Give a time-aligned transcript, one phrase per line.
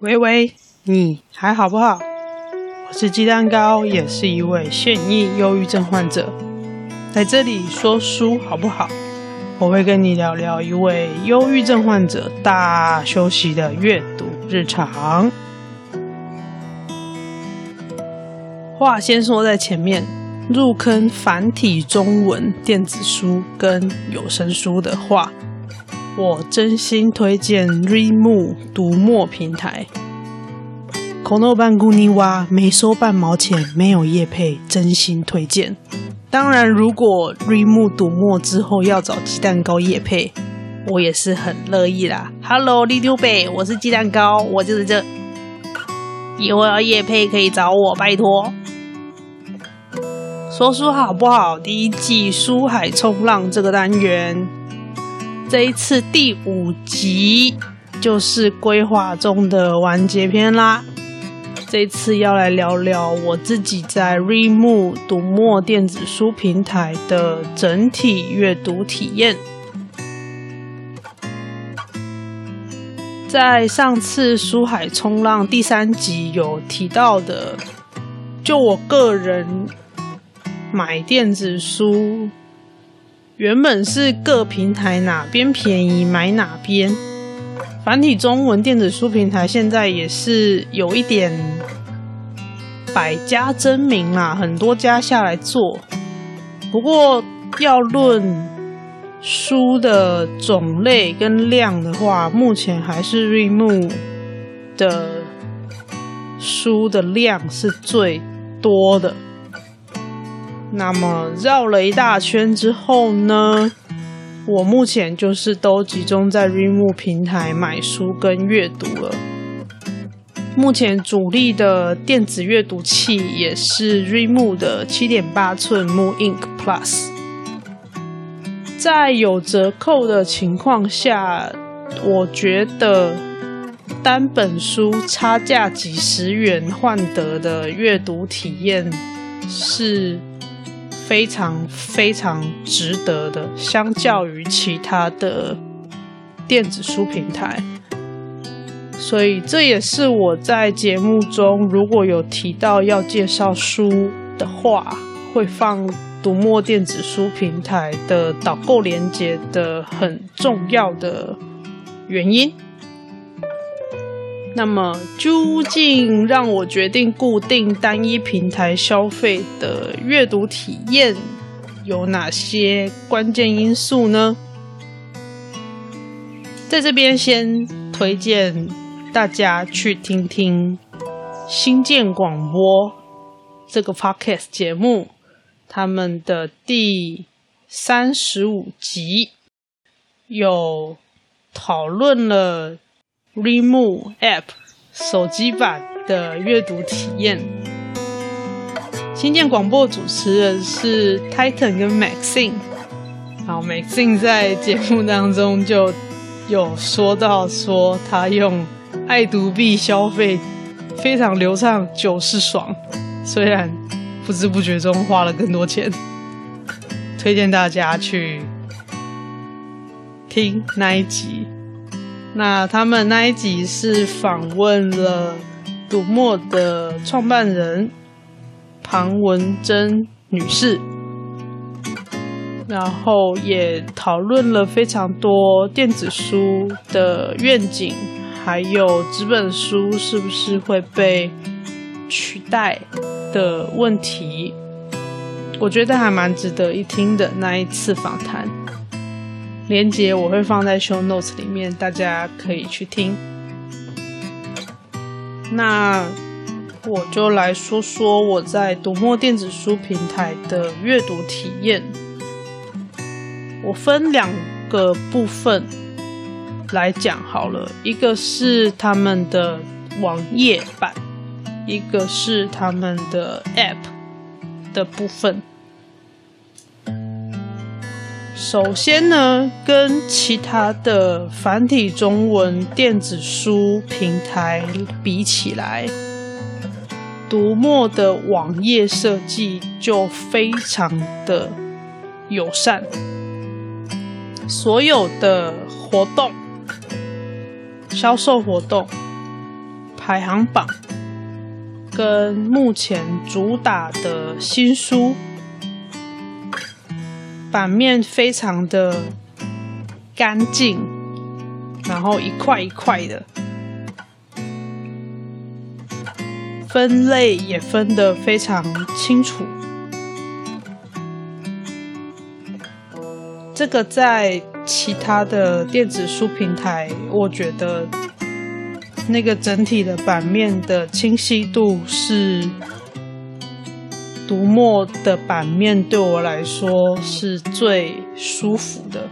[0.00, 1.98] 喂喂，你还好不好？
[2.88, 6.32] 我是鸡蛋糕，也是一位现役忧郁症患者，
[7.12, 8.88] 在这里说书好不好？
[9.58, 15.30] 我会跟你聊聊一位忧郁症患者大休息的阅读日常。
[18.78, 20.02] 话先说在前面，
[20.48, 25.30] 入坑繁体中文电子书跟有声书的话。
[26.17, 29.85] 我真心推荐 Readmoo 读墨平台。
[31.23, 35.75] この番组は没收半毛钱，没有业配，真心推荐。
[36.29, 40.31] 当然，如果 Readmoo 读墨之后要找鸡蛋糕业配，
[40.87, 42.31] 我也是很乐意啦。
[42.43, 45.03] Hello，李刘北，我是鸡蛋糕，我就是这。
[46.37, 48.53] 以后要业配可以找我，拜托。
[50.51, 51.57] 说书好不好？
[51.57, 54.47] 第一季书海冲浪这个单元。
[55.50, 57.56] 这一次第五集
[58.00, 60.84] 就是规划中的完结篇啦。
[61.68, 69.36] 这次要来聊聊我自己在 Remove 读墨电子书平台的整体阅读体验。
[73.26, 77.56] 在上次书海冲浪第三集有提到的，
[78.44, 79.66] 就我个人
[80.72, 82.28] 买电子书。
[83.40, 86.94] 原本是各平台哪边便宜买哪边，
[87.82, 91.32] 繁体中文电子书平台现在也是有一点
[92.94, 95.78] 百家争鸣啦，很多家下来做。
[96.70, 97.24] 不过
[97.60, 98.22] 要论
[99.22, 103.90] 书的种类跟量的话，目前还是 Readmoo
[104.76, 105.22] 的
[106.38, 108.20] 书的量是最
[108.60, 109.16] 多的。
[110.72, 113.70] 那么绕了一大圈之后呢，
[114.46, 119.12] 我目前就是都集中在 r e m o 平台买书跟阅读了。
[120.56, 127.08] 目前主力的电子阅读器也是 r e m o 的七点八寸 mooInk Plus。
[128.78, 131.52] 在有折扣的情况下，
[132.04, 133.14] 我觉得
[134.02, 138.90] 单本书差价几十元换得的阅读体验
[139.48, 140.18] 是。
[141.10, 145.56] 非常非常值得的，相较于其他的
[146.46, 147.60] 电子书平台，
[148.92, 154.96] 所以这也是我在节目中如果有提到要介绍书的话，
[155.34, 161.36] 会放读墨电子书平台的导购链接的很重要的
[162.06, 162.52] 原因。
[164.56, 171.14] 那么，究竟让我决定固定单一平台消费的阅读体验
[171.84, 174.36] 有哪些关键因素呢？
[176.68, 178.68] 在这边先推荐
[179.12, 180.78] 大家去听听
[181.48, 182.92] 新建广播
[183.68, 185.08] 这个 podcast 节目，
[185.68, 187.24] 他们的第
[187.68, 189.30] 三十五集
[190.26, 190.96] 有
[191.54, 192.78] 讨论了。
[193.36, 194.42] Readmoo App
[194.92, 197.40] 手机版的阅读体验。
[199.14, 202.54] 新建广播主持人是 Titan 跟 Maxine。
[203.46, 205.94] 好，Maxine 在节目当中就
[206.48, 208.66] 有说到说他用
[209.06, 210.36] 爱读币消费
[210.98, 212.74] 非常流畅，就是爽。
[213.24, 213.70] 虽然
[214.26, 215.88] 不知不觉中花了更多钱，
[217.16, 218.42] 推荐大家去
[220.28, 221.46] 听那一集。
[222.34, 225.34] 那他们那一集是访问了
[225.88, 227.90] 读墨的创办人
[228.82, 230.78] 庞文珍女士，
[232.68, 237.94] 然后也讨论了非常多电子书的愿景，
[238.44, 241.30] 还有纸本书是不是会被
[242.08, 242.78] 取代
[243.32, 244.54] 的问题。
[245.58, 248.59] 我觉得还蛮值得一听的那一次访谈。
[249.70, 253.16] 连接我会放在 show notes 里面，大家可以去听。
[255.52, 256.04] 那
[256.88, 261.84] 我就来说说我在读墨电子书平台的阅读体验。
[263.62, 264.28] 我分两
[264.68, 265.64] 个部分
[266.72, 269.60] 来讲好了，一个是他们的
[270.00, 270.92] 网页版，
[271.68, 273.76] 一个是他们的 app
[274.74, 275.40] 的部分。
[278.42, 284.64] 首先呢，跟其他的繁体中文电子书平台
[285.04, 285.86] 比起来，
[287.28, 290.90] 读墨的网页设计就非常
[291.26, 291.50] 的
[292.30, 292.82] 友善。
[294.48, 296.32] 所有的活动、
[297.90, 298.88] 销售活动、
[299.98, 300.66] 排行榜，
[301.94, 305.14] 跟目前主打的新书，
[307.50, 309.02] 版面非常的
[310.14, 310.78] 干净，
[311.88, 313.24] 然后一块一块的，
[316.68, 318.64] 分类也分得非常
[318.94, 319.44] 清楚。
[323.52, 327.86] 这个在其他的电子书平台，我觉得
[329.08, 332.48] 那个整体的版面的清晰度是
[334.30, 339.08] 读墨的版面，对我来说是最舒服的。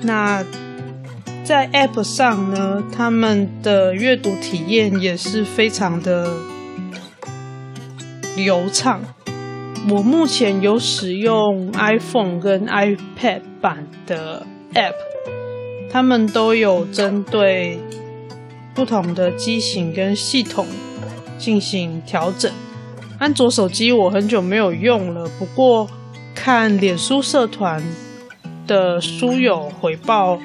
[0.00, 0.42] 那
[1.44, 6.26] 在 App 上呢，他们的阅读体验也是非常的
[8.34, 9.02] 流畅。
[9.90, 14.94] 我目前有使用 iPhone 跟 iPad 版的 App，
[15.90, 17.78] 他们都有针对
[18.74, 20.66] 不同的机型跟系统
[21.38, 22.52] 进行调整。
[23.18, 25.88] 安卓手机我很久没有用了，不过
[26.34, 27.82] 看脸书社团
[28.66, 30.38] 的书友回报，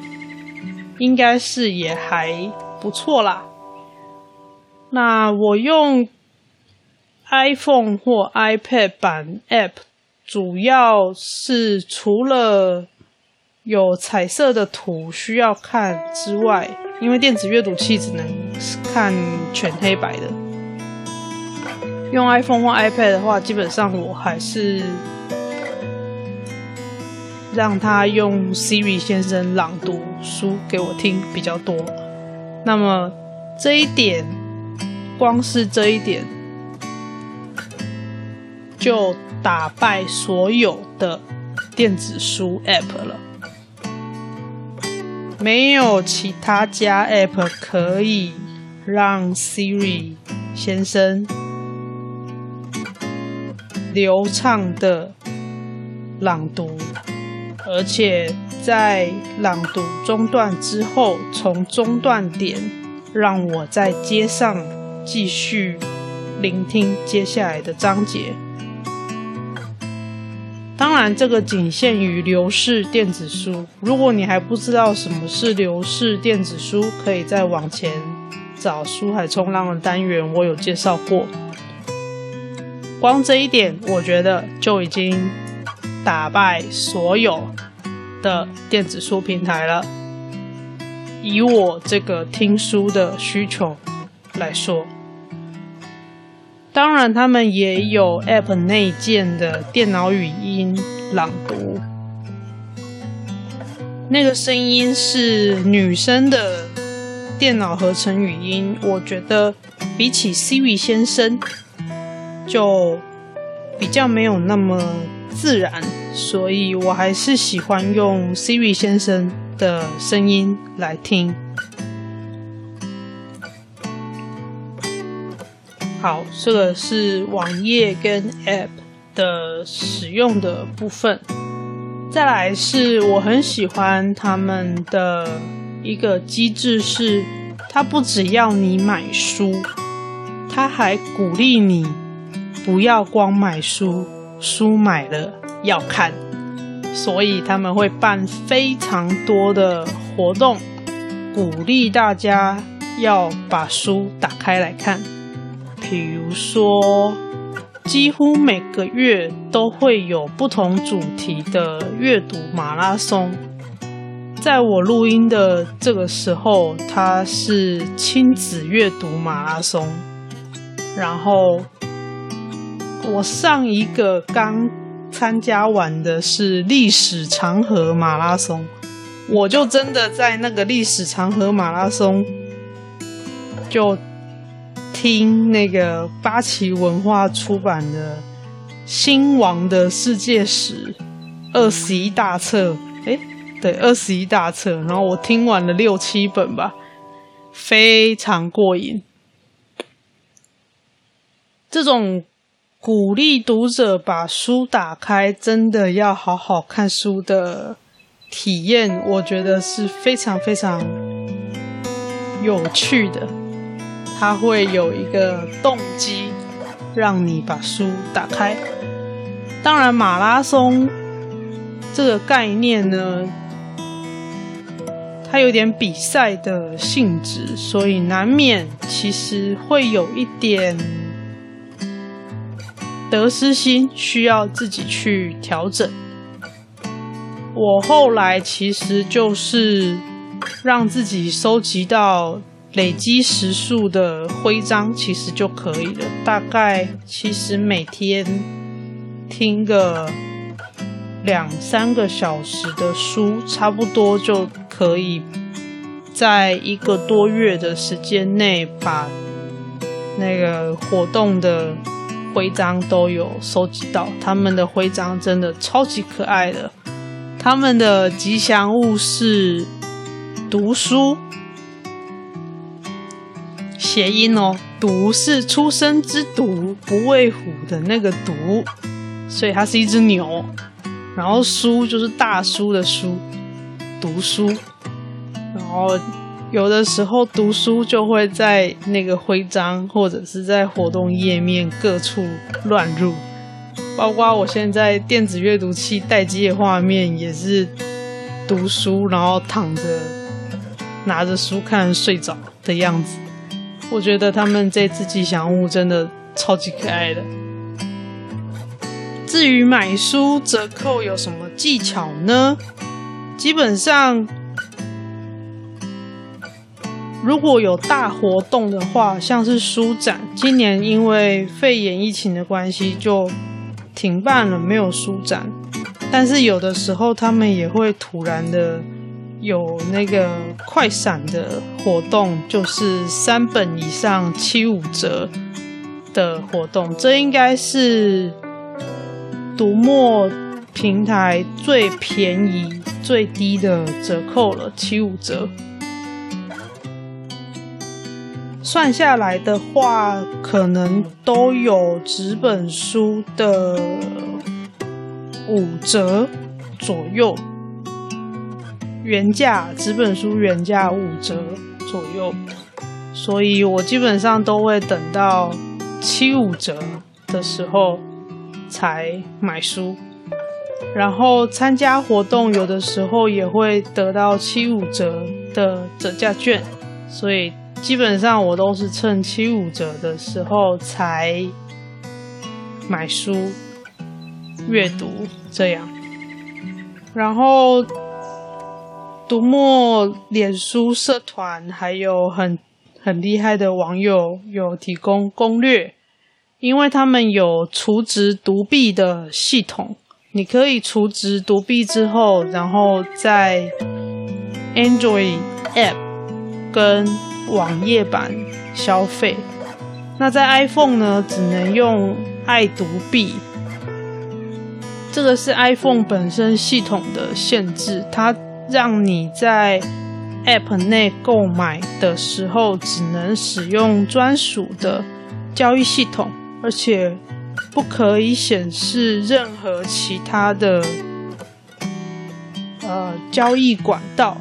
[0.98, 3.46] 应该是也还不错啦。
[4.92, 6.08] 那我用。
[7.32, 9.74] iPhone 或 iPad 版 App
[10.26, 12.88] 主要是除了
[13.62, 16.68] 有彩色的图需要看之外，
[17.00, 18.26] 因为电子阅读器只能
[18.84, 19.14] 看
[19.54, 20.49] 全黑白的。
[22.12, 24.84] 用 iPhone 或 iPad 的话，基本上我还是
[27.56, 31.76] 让他用 Siri 先生朗读书给我听比较多。
[32.66, 33.12] 那么
[33.62, 34.26] 这一点，
[35.18, 36.24] 光是这一点。
[38.80, 39.14] 就
[39.44, 41.20] 打败所有的
[41.76, 43.18] 电子书 App 了，
[45.38, 48.32] 没有其他家 App 可以
[48.86, 50.14] 让 Siri
[50.56, 51.28] 先生
[53.94, 55.12] 流畅的
[56.20, 56.78] 朗读，
[57.66, 59.10] 而且在
[59.40, 62.60] 朗读中断之后，从中断点
[63.14, 64.64] 让我在街上
[65.04, 65.80] 继续
[66.40, 68.34] 聆听接下来的章节。
[70.78, 73.66] 当然，这个仅限于流式电子书。
[73.80, 77.92] 如果你还不知道什么是流式电子书，可以再往前
[78.58, 81.26] 找书海冲浪的单元，我有介绍过。
[83.00, 85.30] 光这一点，我觉得就已经
[86.04, 87.48] 打败所有
[88.22, 89.81] 的电子书平台了。
[91.24, 93.78] 以我这个听书的需求
[94.34, 94.86] 来说。
[96.74, 100.78] 当然，他们也有 App 内建的电脑语音
[101.13, 101.80] 朗读，
[104.10, 106.68] 那个声音是女生的
[107.40, 109.56] 电脑合成语音，我觉得
[109.98, 111.40] 比起 Siri 先生
[112.50, 113.00] 就
[113.78, 114.81] 比较没有那么
[115.30, 121.34] 自然，所以我还是喜欢用 Siri 先生的声音来听。
[126.01, 128.69] 好，这个是网页跟 App
[129.13, 131.19] 的使用的部分。
[132.12, 135.40] 再来是我很喜欢他们的
[135.84, 137.24] 一个机制，是
[137.69, 139.62] 它不只要你买书，
[140.50, 141.85] 它还鼓励你
[142.71, 144.06] 不要光买书，
[144.40, 145.33] 书买了
[145.64, 146.14] 要看。
[146.94, 149.83] 所以他们会办非常多的
[150.16, 150.56] 活动，
[151.33, 152.61] 鼓励大家
[152.99, 154.99] 要把书打开来看。
[155.81, 157.18] 比如说，
[157.85, 163.31] 几乎每个月都会有不同主题的阅读马拉松。
[164.40, 169.88] 在我录音的这个时候，它是亲子阅读马拉松。
[170.95, 171.59] 然后，
[173.06, 174.70] 我上一个刚
[175.12, 178.66] 参加完的是历史长河马拉松，
[179.30, 182.26] 我就真的在那个历史长河马拉松
[183.70, 183.98] 就。
[184.92, 188.18] 听那个八旗文化出版的
[188.86, 190.94] 《兴亡的世界史》
[191.54, 192.76] 二十一大册，
[193.06, 193.18] 诶，
[193.62, 194.76] 对，二十一大册。
[194.82, 196.74] 然后我听完了六七本吧，
[197.54, 199.02] 非常过瘾。
[201.72, 202.22] 这种
[202.81, 207.76] 鼓励读者把书打开，真的要好好看书的
[208.31, 210.81] 体验，我觉得是非常非常
[212.42, 213.28] 有趣的。
[214.18, 216.30] 它会有一个动机，
[216.95, 218.56] 让你把书打开。
[219.62, 220.88] 当然，马拉松
[221.94, 223.28] 这个概念呢，
[225.30, 230.78] 它有点比赛的性质，所以难免其实会有一点
[233.09, 235.89] 得失心，需要自己去调整。
[237.56, 239.97] 我后来其实就是
[240.63, 242.39] 让自己收集到
[242.73, 246.06] 累积时数的徽章，其实就可以了。
[246.23, 248.25] 大概其实每天
[249.28, 250.09] 听个
[251.25, 255.23] 两三个小时的书，差不多就可以
[256.13, 259.09] 在一个多月的时间内把
[260.19, 261.75] 那个活动的
[262.33, 264.07] 徽章都有收集到。
[264.21, 266.71] 他们的徽章真的超级可爱的。
[267.38, 269.66] 他们的吉祥物是
[270.50, 271.18] 读书，
[273.78, 278.64] 谐音哦，读是出生之读，不畏虎的那个读，
[279.30, 280.44] 所以它是一只牛。
[281.16, 283.18] 然后书就是大书的书，
[284.02, 284.48] 读书。
[285.56, 285.98] 然后
[286.52, 292.26] 有的时候读书就会在那个徽章或者是在活动页面各处
[292.66, 293.14] 乱入。
[293.96, 297.68] 包括我现在电子阅读器待机的画面也是
[298.48, 299.84] 读书，然后躺着
[301.06, 303.18] 拿着书看睡着的样子。
[303.92, 307.22] 我觉得他们这只吉祥物真的超级可爱的。
[309.28, 312.58] 至于买书折扣有什么技巧呢？
[313.38, 314.28] 基本上，
[317.23, 323.30] 如果有大活动的话，像是书展，今年因为肺炎疫情的关系就。
[323.95, 325.52] 停办了，没有书展，
[326.09, 328.80] 但是有的时候他们也会突然的
[329.42, 330.30] 有那个
[330.66, 335.28] 快闪的活动，就是三本以上七五折
[336.14, 338.31] 的活动，这应该是
[339.57, 340.31] 读墨
[340.71, 345.49] 平台最便宜、最低的折扣了，七五折。
[348.71, 353.81] 算下来的话，可能都有纸本书的
[355.47, 356.28] 五折
[356.78, 357.35] 左右，
[359.04, 361.44] 原价纸本书原价五折
[361.90, 362.31] 左右，
[363.11, 365.49] 所以我基本上都会等到
[365.99, 366.78] 七五折
[367.26, 367.97] 的时候
[368.69, 369.95] 才买书，
[370.94, 375.23] 然后参加活动有的时候也会得到七五折
[375.56, 376.61] 的折价券，
[377.09, 377.52] 所以。
[377.81, 381.44] 基本上我都是趁七五折的时候才
[382.88, 383.36] 买书
[384.68, 385.07] 阅读
[385.52, 385.90] 这样，
[387.16, 387.83] 然后
[389.28, 392.59] 读墨脸书社团还有很
[393.02, 395.95] 很厉害的网友有提供攻略，
[396.59, 399.95] 因为他们有除值读币的系统，
[400.33, 403.71] 你可以除值读币之后，然后在
[404.76, 405.38] Android
[405.74, 405.95] App
[406.71, 407.07] 跟
[407.50, 408.32] 网页版
[408.74, 409.36] 消费，
[410.18, 412.16] 那在 iPhone 呢，只能用
[412.46, 413.34] 爱读币。
[415.12, 418.36] 这个是 iPhone 本身系统的限制，它
[418.70, 419.82] 让你在
[420.46, 425.04] App 内购买的时候，只能使用专属的
[425.56, 427.18] 交易系统，而且
[427.72, 430.84] 不可以显示任何其他的
[432.84, 434.38] 呃交易管道。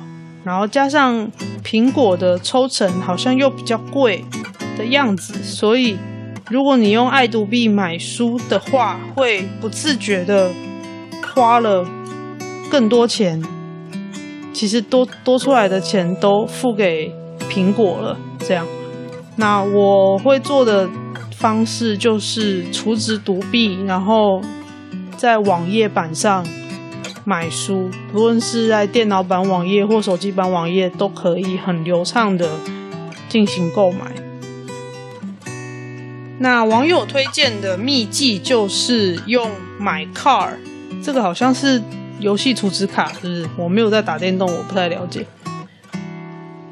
[0.49, 1.31] 然后加上
[1.63, 4.25] 苹果的抽成好像又比较贵
[4.79, 5.95] 的样子，所以
[6.49, 10.51] 如果你用爱读币买书的话，会不自觉的
[11.35, 11.87] 花了
[12.71, 13.45] 更多钱。
[14.55, 17.13] 其实多多出来的钱都付给
[17.51, 18.17] 苹果了。
[18.39, 18.67] 这样，
[19.37, 20.89] 那我会做的
[21.37, 24.41] 方式就是储值读币，然后
[25.15, 26.43] 在网页版上。
[27.29, 32.49] 买书，不论是在电脑版网页或手机版网页，都可以很流畅的
[33.29, 34.11] 进行购买。
[36.39, 40.53] 那网友推荐的秘技就是用 MyCar，
[41.03, 41.83] 这个好像是
[42.19, 43.47] 游戏储值卡，是不是？
[43.59, 45.27] 我没有在打电动，我不太了解。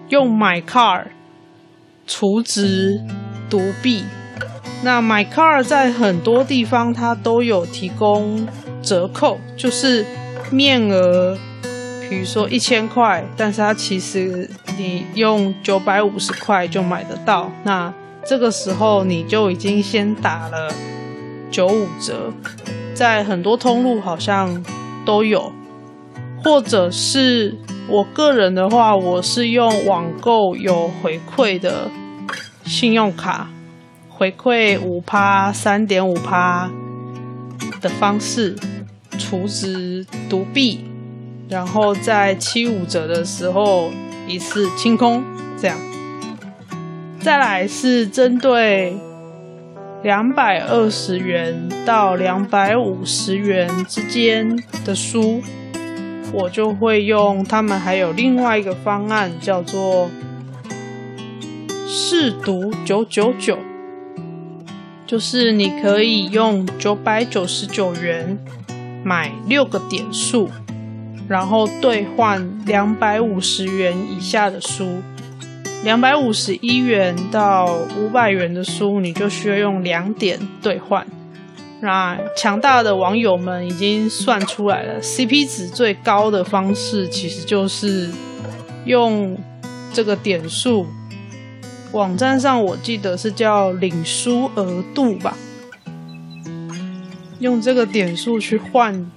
[0.08, 1.08] 用 MyCar
[2.06, 2.98] 储值
[3.50, 4.04] 独币，
[4.82, 8.48] 那 MyCar 在很多地方它都有提供
[8.80, 10.06] 折扣，就是。
[10.50, 11.36] 面额，
[12.08, 14.48] 比如说一千块，但是它其实
[14.78, 17.92] 你用九百五十块就买得到，那
[18.24, 20.72] 这个时候你就已经先打了
[21.50, 22.32] 九五折，
[22.94, 24.64] 在很多通路好像
[25.04, 25.52] 都有，
[26.42, 27.56] 或者是
[27.88, 31.90] 我个人的话，我是用网购有回馈的
[32.64, 33.48] 信用卡，
[34.08, 36.70] 回馈五趴、三点五趴
[37.80, 38.56] 的方式。
[39.18, 40.84] 除值独币，
[41.48, 43.90] 然后在七五折的时候
[44.28, 45.22] 一次清空，
[45.60, 45.78] 这样。
[47.20, 48.96] 再来是针对
[50.02, 55.42] 两百二十元到两百五十元之间的书，
[56.32, 60.08] 我就会用他们还有另外一个方案，叫做
[61.88, 63.58] 试读九九九，
[65.04, 68.38] 就是你可以用九百九十九元
[69.06, 70.50] 买六个点数。
[71.28, 75.02] 然后兑换两百五十元以下的书，
[75.82, 81.04] 两百五十一元到五百元的书，你就需要用两点兑换。
[81.80, 88.08] 那强大的网友们已经算出来了，CP 值最高的方式其实就是
[88.84, 89.36] 用
[89.92, 90.86] 这个点数。
[91.90, 95.36] 网站上我记得是叫领书额度吧，
[97.38, 99.10] 用这个点数去换。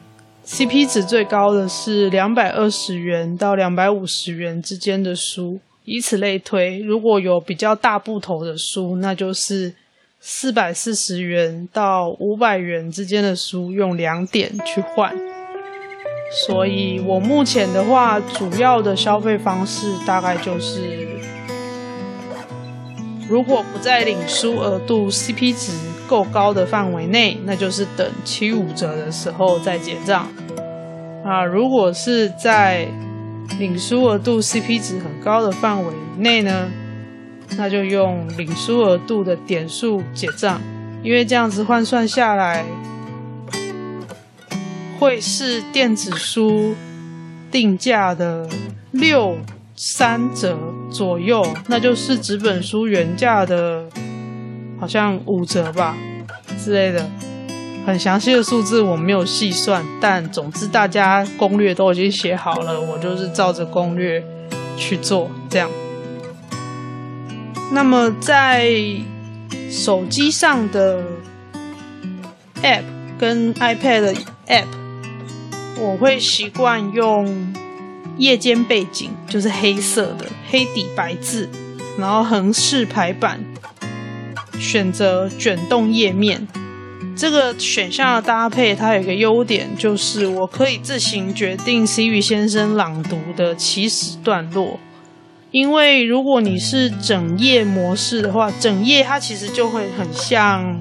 [0.45, 6.79] CP 值最高的是两百二十元到两百五十元之间的书，以此类推。
[6.79, 9.75] 如果有比较大部头的书，那就是
[10.19, 15.15] 四百四十元到五百元之间的书，用两点去换。
[16.47, 21.07] 所以我目前的话，主要的消费方式大概就是，
[23.29, 25.71] 如果不在领书额度 CP 值
[26.09, 30.27] 够高的范围内，那就是等七五折的时候再结账。
[31.23, 32.87] 啊，如果是在
[33.59, 36.67] 领书额度 CP 值很高的范围内呢，
[37.55, 40.59] 那就用领书额度的点数结账，
[41.03, 42.65] 因为这样子换算下来，
[44.99, 46.73] 会是电子书
[47.51, 48.49] 定价的
[48.91, 49.37] 六
[49.75, 50.57] 三折
[50.91, 53.85] 左右，那就是纸本书原价的，
[54.79, 55.97] 好像五折吧
[56.63, 57.09] 之类的。
[57.85, 64.23] 很详细的数字我没有细算，但总之大家攻略都已经写好了，我就是照着攻略
[64.77, 65.69] 去做这样。
[67.71, 68.69] 那么在
[69.71, 71.03] 手机上的
[72.61, 72.83] App
[73.17, 74.13] 跟 iPad 的
[74.47, 74.67] App，
[75.79, 77.53] 我会习惯用
[78.17, 81.49] 夜间背景，就是黑色的黑底白字，
[81.97, 83.43] 然后横式排版，
[84.59, 86.47] 选择卷动页面。
[87.15, 94.79] 这个选项的搭配，它有一个优点，就是我可以自行决定 Siri 先生朗读的起始段落。
[95.51, 100.79] 因为如果你是整页模式的话，整页它其实就会很像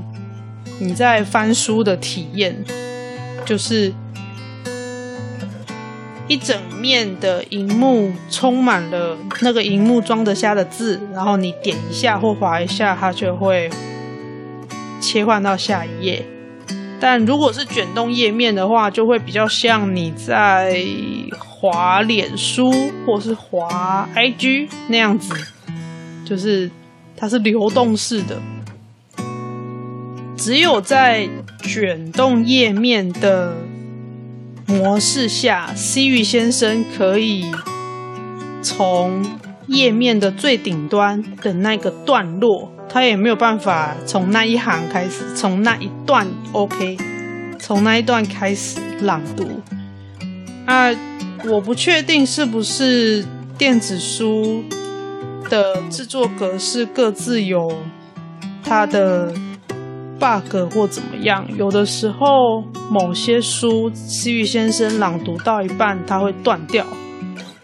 [0.79, 2.63] 你在翻书的体验，
[3.45, 3.93] 就是
[6.29, 13.69] 一整面的荧幕充满了那个荧幕装得下的字，然后你点一下或划一下，它就会。
[15.01, 16.27] 切换到下一页，
[16.99, 20.85] 但如果是卷动页面的话，就会比较像你在
[21.39, 22.73] 滑脸书
[23.07, 25.33] 或是滑 IG 那样子，
[26.25, 26.69] 就是
[27.17, 28.43] 它是流动式的。
[30.37, 31.29] 只有在
[31.63, 33.55] 卷动页面的
[34.69, 37.51] 模式下，Siri 先生可以
[38.63, 39.25] 从
[39.67, 42.71] 页面的最顶端的那个段落。
[42.91, 46.97] 他也没有办法从那一行开始，从那一段 OK，
[47.59, 49.61] 从那一段开始朗读。
[50.65, 50.91] 啊，
[51.51, 53.27] 我不确定是不是
[53.59, 54.65] 电子书
[55.51, 57.71] 的制作格式各自有
[58.65, 59.33] 它的
[60.19, 61.47] bug 或怎么样。
[61.57, 66.85] 有的时候某些书，Siri 先生朗读到一半，它会断掉，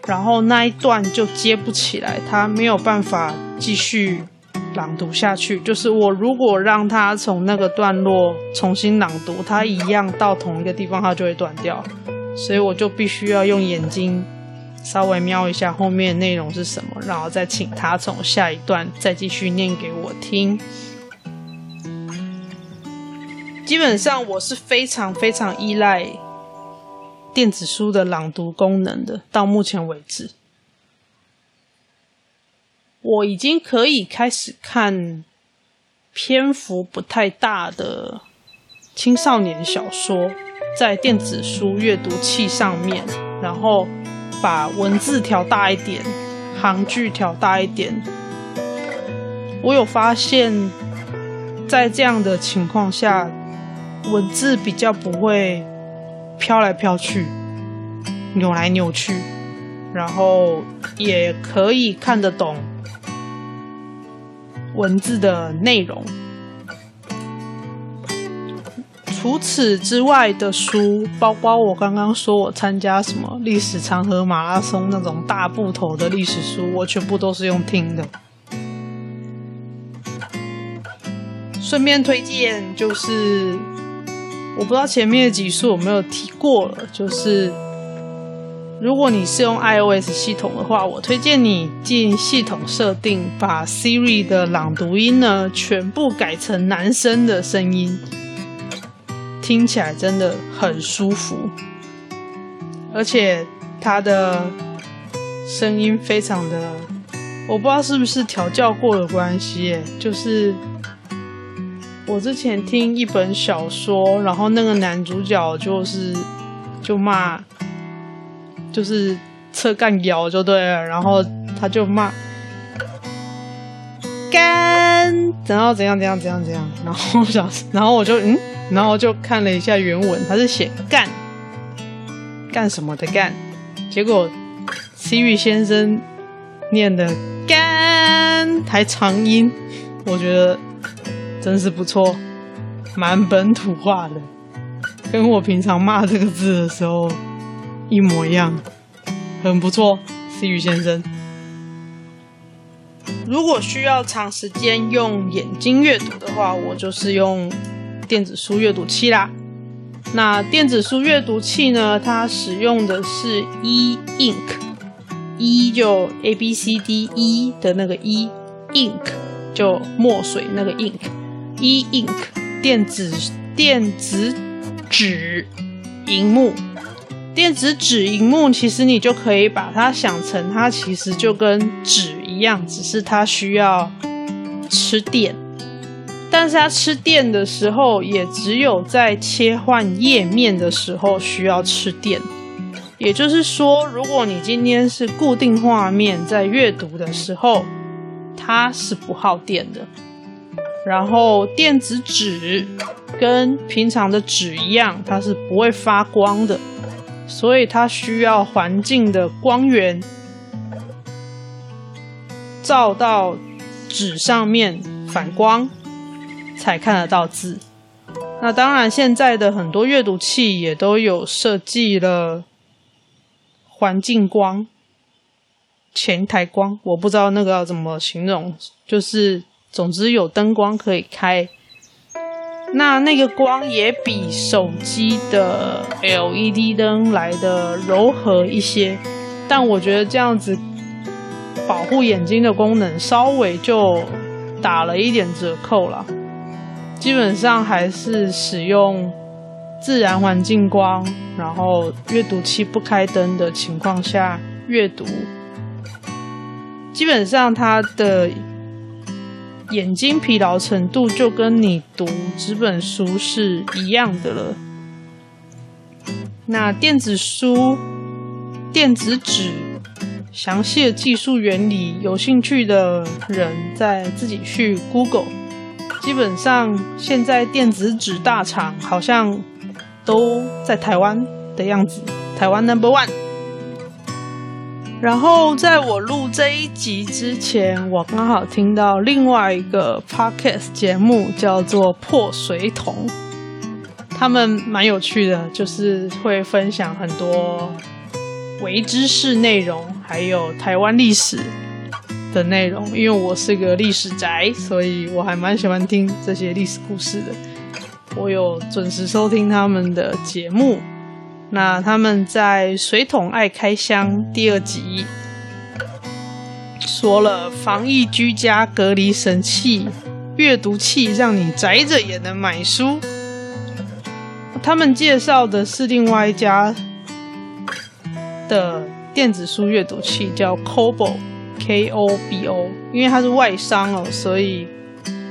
[0.07, 4.23] 然后那一段就接不起来，它没有办法继续。
[4.75, 11.81] 朗读下去，就是我如果让他从那个段落重新朗读，他一样到同一个地方，他就会断掉，
[12.35, 14.21] 所以我就必须要用眼睛
[14.83, 20.59] 稍微瞄一下后面内容是什么，然后再请他从下一段再继续念给我听。
[23.65, 26.07] 基本上我是非常非常依赖
[27.33, 30.29] 电子书的朗读功能的，到目前为止。
[33.01, 35.23] 我已经可以开始看
[36.13, 38.21] 篇幅不太大的
[38.93, 40.31] 青少年小说，
[40.77, 43.03] 在电子书阅读器上面，
[43.41, 43.87] 然后
[44.41, 46.03] 把文字调大一点，
[46.61, 48.01] 行距调大一点。
[49.63, 50.71] 我有发现，
[51.67, 53.29] 在这样的情况下，
[54.11, 55.65] 文字比较不会
[56.37, 57.25] 飘来飘去、
[58.35, 59.15] 扭来扭去，
[59.93, 60.63] 然后
[60.97, 62.57] 也可以看得懂。
[64.75, 66.03] 文字的内容，
[69.05, 78.05] 除此之外的书，包括我刚刚说我参加什么历史长河马拉松那种大部头的历史书，我全部都是用听的。
[81.61, 83.57] 顺便推荐就是，
[84.57, 87.51] 我不知道前面的集数有没有提过了，就是
[88.81, 97.99] 如果你是用 iOS 系统的话，我推荐你进系统设定，把 Siri 的朗读音呢全部改成男生的声音，
[99.41, 101.35] 听起来真的很舒服，
[102.93, 103.45] 而且
[103.81, 104.49] 它的
[105.45, 106.71] 声音非常的，
[107.49, 110.55] 我不知道是不是调教过的关系，就是。
[112.07, 116.15] 我之前听一本小说，然后那个男主角就是
[116.81, 117.43] 就骂，
[118.71, 119.17] 就是
[119.51, 121.25] 车干妖就对了，然后
[121.59, 122.11] 他就骂
[124.31, 125.11] 干，
[125.47, 128.37] 然后怎样怎样怎样怎样，然后想，然后我就嗯，
[128.69, 131.09] 然后就看了一下原文，他是写干
[132.53, 133.33] 干什么的干，
[133.89, 134.29] 结果
[134.95, 135.99] Siri 先生
[136.71, 137.11] 念的
[137.47, 139.51] 干还长音，
[140.05, 140.59] 我觉得。
[141.45, 142.15] 真是不错，
[142.95, 144.15] 蛮本土化的，
[145.11, 147.07] 跟我平常骂这个字的时候
[147.87, 148.51] 一模一样，
[149.43, 149.99] 很不错
[150.31, 151.03] ，Siri 先生。
[153.27, 157.51] 如果需要长时间用眼睛阅读的话，我就是用
[158.07, 159.29] 电子书阅读器啦。
[160.13, 169.11] 那电子书阅读器呢，它使用的是 E Ink，E 就 A B C D E 的那个 E，Ink
[169.53, 171.01] 就墨水那个 Ink。
[171.59, 172.09] E-ink
[172.61, 173.13] 电子
[173.55, 174.35] 电子
[174.89, 175.47] 纸
[176.05, 176.53] 荧幕，
[177.33, 183.91] 电子纸荧幕其实你就可以把它想成，它其实就跟纸一样，只是它需要
[184.69, 185.35] 吃电。
[186.29, 192.19] 但是它吃电的时候，也只有在切换页面的时候需要吃电。
[192.97, 197.63] 也就是说，如果你今天是固定画面在阅读的时候，
[198.35, 199.87] 它是不耗电的。
[200.85, 202.67] 然后电子纸
[203.19, 206.59] 跟平常的纸一样，它是不会发光的，
[207.27, 209.99] 所以它需要环境的光源
[212.61, 213.35] 照到
[213.89, 215.67] 纸上面反光，
[216.55, 217.57] 才看得到字。
[218.43, 222.43] 那当然，现在的很多阅读器也都有设计了
[223.67, 224.67] 环境光、
[225.95, 229.41] 前台光，我不知道那个要怎么形容，就是。
[229.75, 231.49] 总之有灯光可以开，
[232.75, 238.97] 那那个光也比手机的 LED 灯来得柔和一些，
[239.49, 240.57] 但我觉得这样子
[241.67, 244.01] 保护眼睛的功能稍微就
[244.61, 246.05] 打了一点折扣了。
[246.97, 249.11] 基本上还是使用
[249.81, 251.05] 自然环境光，
[251.37, 255.03] 然后阅读器不开灯的情况下阅读，
[256.93, 258.29] 基本上它的。
[259.71, 264.55] 眼睛疲劳程度就跟你读纸本书是一样的了。
[266.47, 267.77] 那电子书、
[268.71, 269.51] 电子纸
[270.31, 275.25] 详细的技术原理，有兴趣的人再自己去 Google。
[276.01, 279.41] 基本上现在电子纸大厂好像
[280.05, 281.25] 都在台湾
[281.55, 282.01] 的样子，
[282.37, 283.24] 台湾 Number One。
[285.05, 293.07] 然后在我录这一集之前，我刚好听到另外一个 podcast 节目，叫做《破水桶》，
[294.09, 297.71] 他们蛮有趣的，就是会分享很多
[298.63, 301.37] 微知识内容，还有台湾历史
[302.33, 302.87] 的内容。
[302.97, 307.27] 因为我是个历史宅，所以我还蛮喜欢听这些历史故事的。
[308.15, 310.79] 我有准时收听他们的节目。
[311.55, 315.05] 那他们在《水桶爱开箱》第二集
[316.81, 319.87] 说了防疫居家隔离神器
[320.35, 322.99] 阅读器，让你宅着也能买书。
[324.61, 326.75] 他们介绍的是另外一家
[328.49, 331.09] 的电子书阅读器，叫 Kobo，K-O-B-O。
[332.91, 334.67] 因为它是外商哦，所以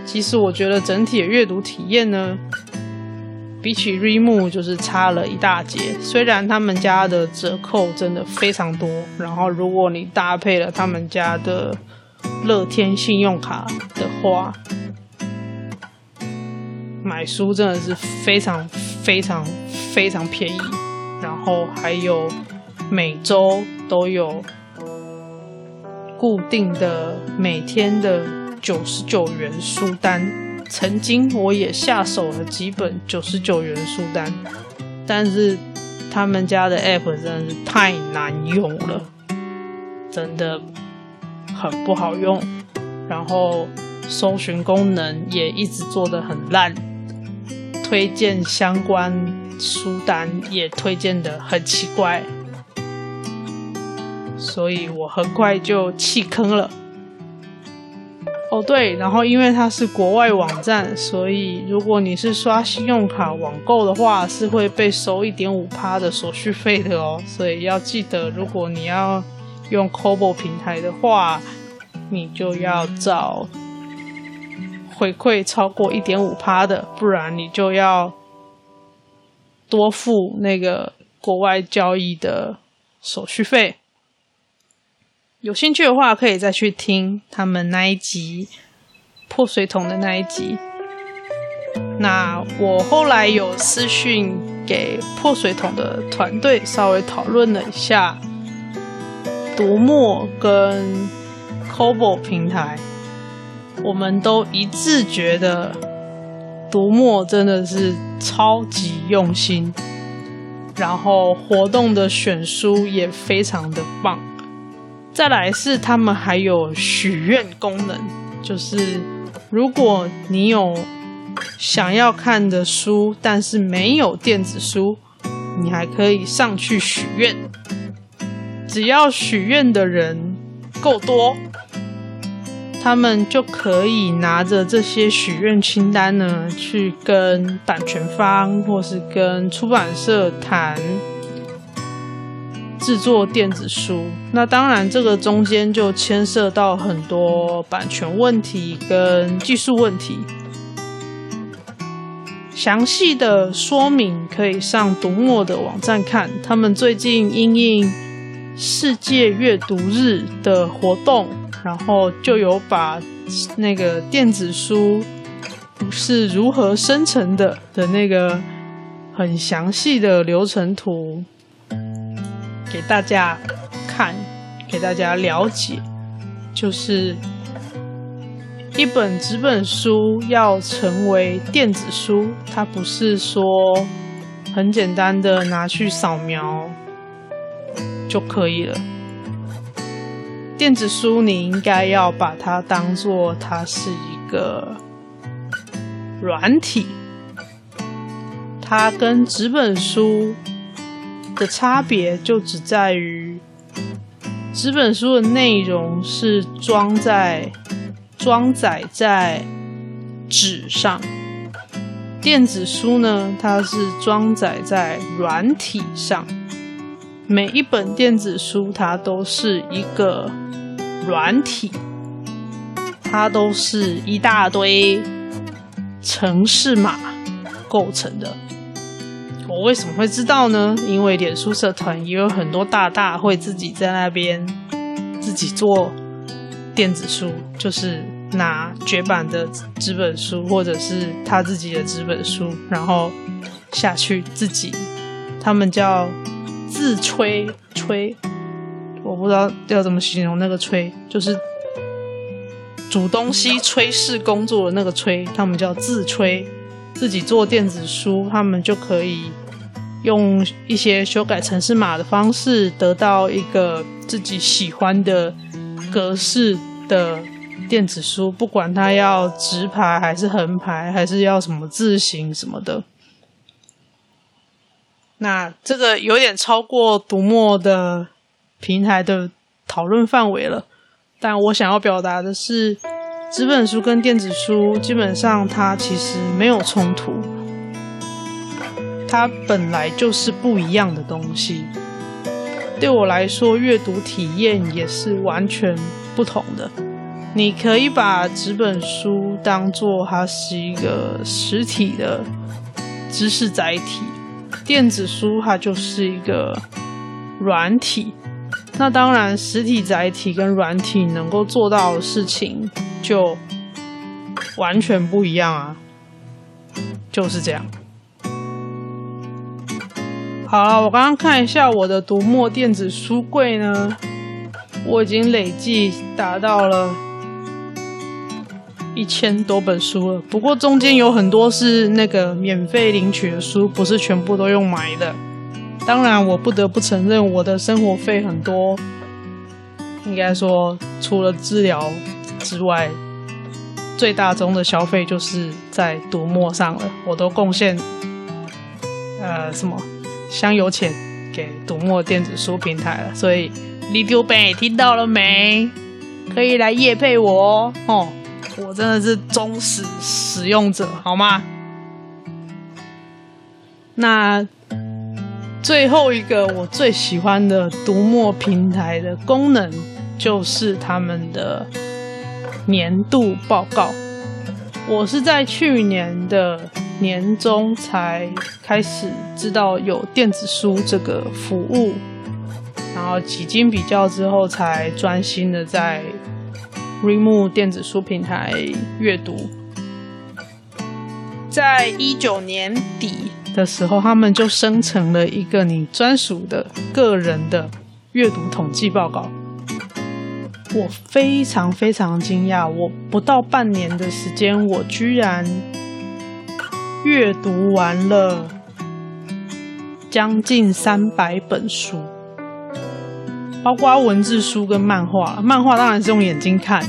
[0.06, 2.38] 其实我觉得整体的阅读体验呢。
[3.64, 8.86] 比起 Remo 就是差了一大截，虽然他们家的折扣真的非常多，
[9.18, 11.74] 然后如果你搭配了他们家的
[12.44, 14.52] 乐天信用卡的话，
[17.02, 18.68] 买书真的是非常
[19.02, 19.42] 非常
[19.94, 20.60] 非常便宜，
[21.22, 22.28] 然后还有
[22.90, 24.44] 每周都有
[26.18, 28.26] 固定的每天的
[28.60, 30.53] 九十九元书单。
[30.68, 34.32] 曾经我也下手了几本九十九元书单，
[35.06, 35.56] 但是
[36.10, 39.02] 他们家的 App 真的是太难用了，
[40.10, 40.60] 真的
[41.54, 42.42] 很不好用。
[43.08, 43.68] 然后
[44.08, 46.74] 搜寻功能也一直做得很烂，
[47.84, 49.12] 推荐相关
[49.60, 52.22] 书单也推荐的很奇怪，
[54.38, 56.70] 所以我很快就弃坑了。
[58.54, 67.20] 哦，对，然后因为它是国外网站，所以如果你是刷信用卡网购的话，是会被收一点五趴的手续费的哦。
[67.26, 69.20] 所以要记得，如果你要
[69.70, 71.40] 用 Kobo 平台的话，
[72.10, 73.48] 你就要找
[74.94, 78.12] 回馈超过一点五趴的，不然你就要
[79.68, 82.58] 多付那个国外交易的
[83.02, 83.74] 手续费。
[85.44, 88.48] 有兴趣的话，可以再去听他们那一集
[89.28, 90.56] 破水桶的那一集。
[91.98, 94.34] 那我后来有私讯
[94.66, 98.16] 给破水桶的团队，稍微讨论了一下
[99.54, 101.06] 读墨跟
[101.70, 102.78] Kobo 平台，
[103.82, 105.76] 我们都一致觉得
[106.70, 109.74] 读墨真的是超级用心，
[110.74, 114.18] 然后活动的选书也非常的棒。
[115.14, 117.96] 再来是他们还有许愿功能，
[118.42, 119.00] 就是
[119.48, 120.76] 如果你有
[121.56, 124.98] 想要看的书，但是没有电子书，
[125.62, 127.36] 你还可以上去许愿。
[128.66, 130.36] 只要许愿的人
[130.80, 131.36] 够多，
[132.82, 140.76] 他们就可以拿着这些许愿清单呢，去跟版权方或是跟出版社谈。
[142.84, 150.18] 制作电子书，那当然这个中间就牵涉到很多版权问题跟技术问题。
[152.54, 156.28] 详细的说明可以上读墨的网站看。
[156.42, 157.90] 他们最近因应
[158.54, 161.28] 世界阅读日的活动，
[161.64, 163.00] 然后就有把
[163.56, 165.02] 那个电子书
[165.90, 168.38] 是如何生成的的那个
[169.14, 171.24] 很详细的流程图。
[172.74, 173.38] 给大家
[173.86, 174.12] 看，
[174.68, 175.80] 给大家了解，
[176.52, 177.14] 就是
[178.76, 183.44] 一本纸本书要成为电子书，它不是说
[184.52, 186.68] 很简单的拿去扫描
[188.08, 188.76] 就可以了。
[190.58, 194.74] 电子书你应该要把它当做它是一个
[196.20, 196.88] 软体，
[198.60, 200.34] 它跟纸本书。
[201.36, 203.38] 的差别就只在于，
[204.52, 207.50] 纸本书的内容是装在
[208.16, 209.42] 装载在
[210.28, 211.00] 纸上，
[212.20, 216.26] 电子书呢，它是装载在软体上。
[217.26, 220.30] 每一本电子书它都是一个
[221.06, 221.72] 软体，
[223.02, 225.02] 它都是一大堆
[226.00, 226.98] 程式码
[227.68, 228.36] 构成的。
[229.54, 230.74] 我为什么会知道呢？
[230.84, 234.44] 因为脸书社团也有很多大大会自己在那边
[235.20, 235.92] 自己做
[236.74, 239.46] 电子书，就是拿绝版的
[239.78, 243.12] 纸本书或者是他自己的纸本书，然后
[243.70, 244.72] 下去自己，
[245.40, 246.08] 他们叫
[246.68, 248.16] 自吹吹，
[249.04, 251.38] 我不知道要怎么形容那个吹，就是
[252.90, 256.44] 煮东西炊事工作的那个炊，他们叫自吹。
[256.94, 259.24] 自己做电子书，他们就可以
[260.04, 265.34] 用一些修改程式码的方式，得到一个自己喜欢的
[265.92, 266.56] 格式
[266.88, 267.18] 的
[267.68, 272.84] 电子书，不管它要直排还是横排，还是要什么字型什么的。
[275.18, 278.06] 那这个有点超过读墨的
[278.60, 279.30] 平台的
[279.66, 280.66] 讨论范围了，
[281.18, 282.78] 但我想要表达的是。
[283.32, 287.12] 纸本书跟电子书基本上它其实没有冲突，
[289.08, 291.64] 它本来就是不一样的东西。
[292.80, 295.76] 对我来说，阅读体验也是完全
[296.16, 296.70] 不同的。
[297.34, 302.22] 你可以把纸本书当做它是一个实体的
[303.10, 304.02] 知识载体，
[304.64, 306.56] 电子书它就是一个
[307.40, 308.12] 软体。
[308.76, 312.70] 那当然，实体载体跟软体能够做到的事情。
[313.02, 313.36] 就
[314.56, 315.76] 完全不一样啊，
[317.12, 317.66] 就是这样。
[320.54, 323.96] 好了，我刚刚看一下我的读墨电子书柜呢，
[324.86, 326.94] 我已经累计达到了
[328.94, 330.22] 一千多本书了。
[330.30, 335.12] 不过中间有很多是那个免费领取的书，不是全部都用买的。
[335.84, 338.78] 当然，我不得不承认，我的生活费很多。
[340.06, 341.82] 应该说，除了治疗
[342.38, 342.88] 之外，
[343.96, 346.88] 最大宗的消费就是在读墨上了。
[347.04, 347.76] 我都贡献
[349.20, 349.76] 呃什么
[350.34, 350.92] 香油钱
[351.32, 353.14] 给读墨电子书平台了。
[353.14, 353.52] 所以，
[353.92, 355.70] 李丢北听到了没？
[356.34, 358.08] 可以来夜配我哦！
[358.58, 361.40] 我真的是忠实使用者，好吗？
[363.94, 364.44] 那
[365.62, 369.72] 最后一个我最喜欢的读墨平台的功能。
[370.16, 371.66] 就是他们的
[372.66, 373.90] 年度报告。
[374.88, 376.70] 我是在去年的
[377.00, 378.28] 年中才
[378.62, 381.94] 开始知道有电子书这个服务，
[382.94, 386.02] 然后几经比较之后，才专心的在
[387.02, 388.54] r e m o 电子书平台
[388.98, 389.50] 阅读。
[391.50, 397.68] 在一九年底的时候，他们就生成了一个你专属的个人的
[398.12, 399.30] 阅读统计报告。
[400.74, 405.46] 我非常非常惊讶，我不到半年的时间，我居然
[407.04, 408.48] 阅读完了
[410.10, 411.98] 将近三百本书，
[413.62, 415.38] 包括文字书跟漫画。
[415.42, 416.82] 漫画当然是用眼睛看，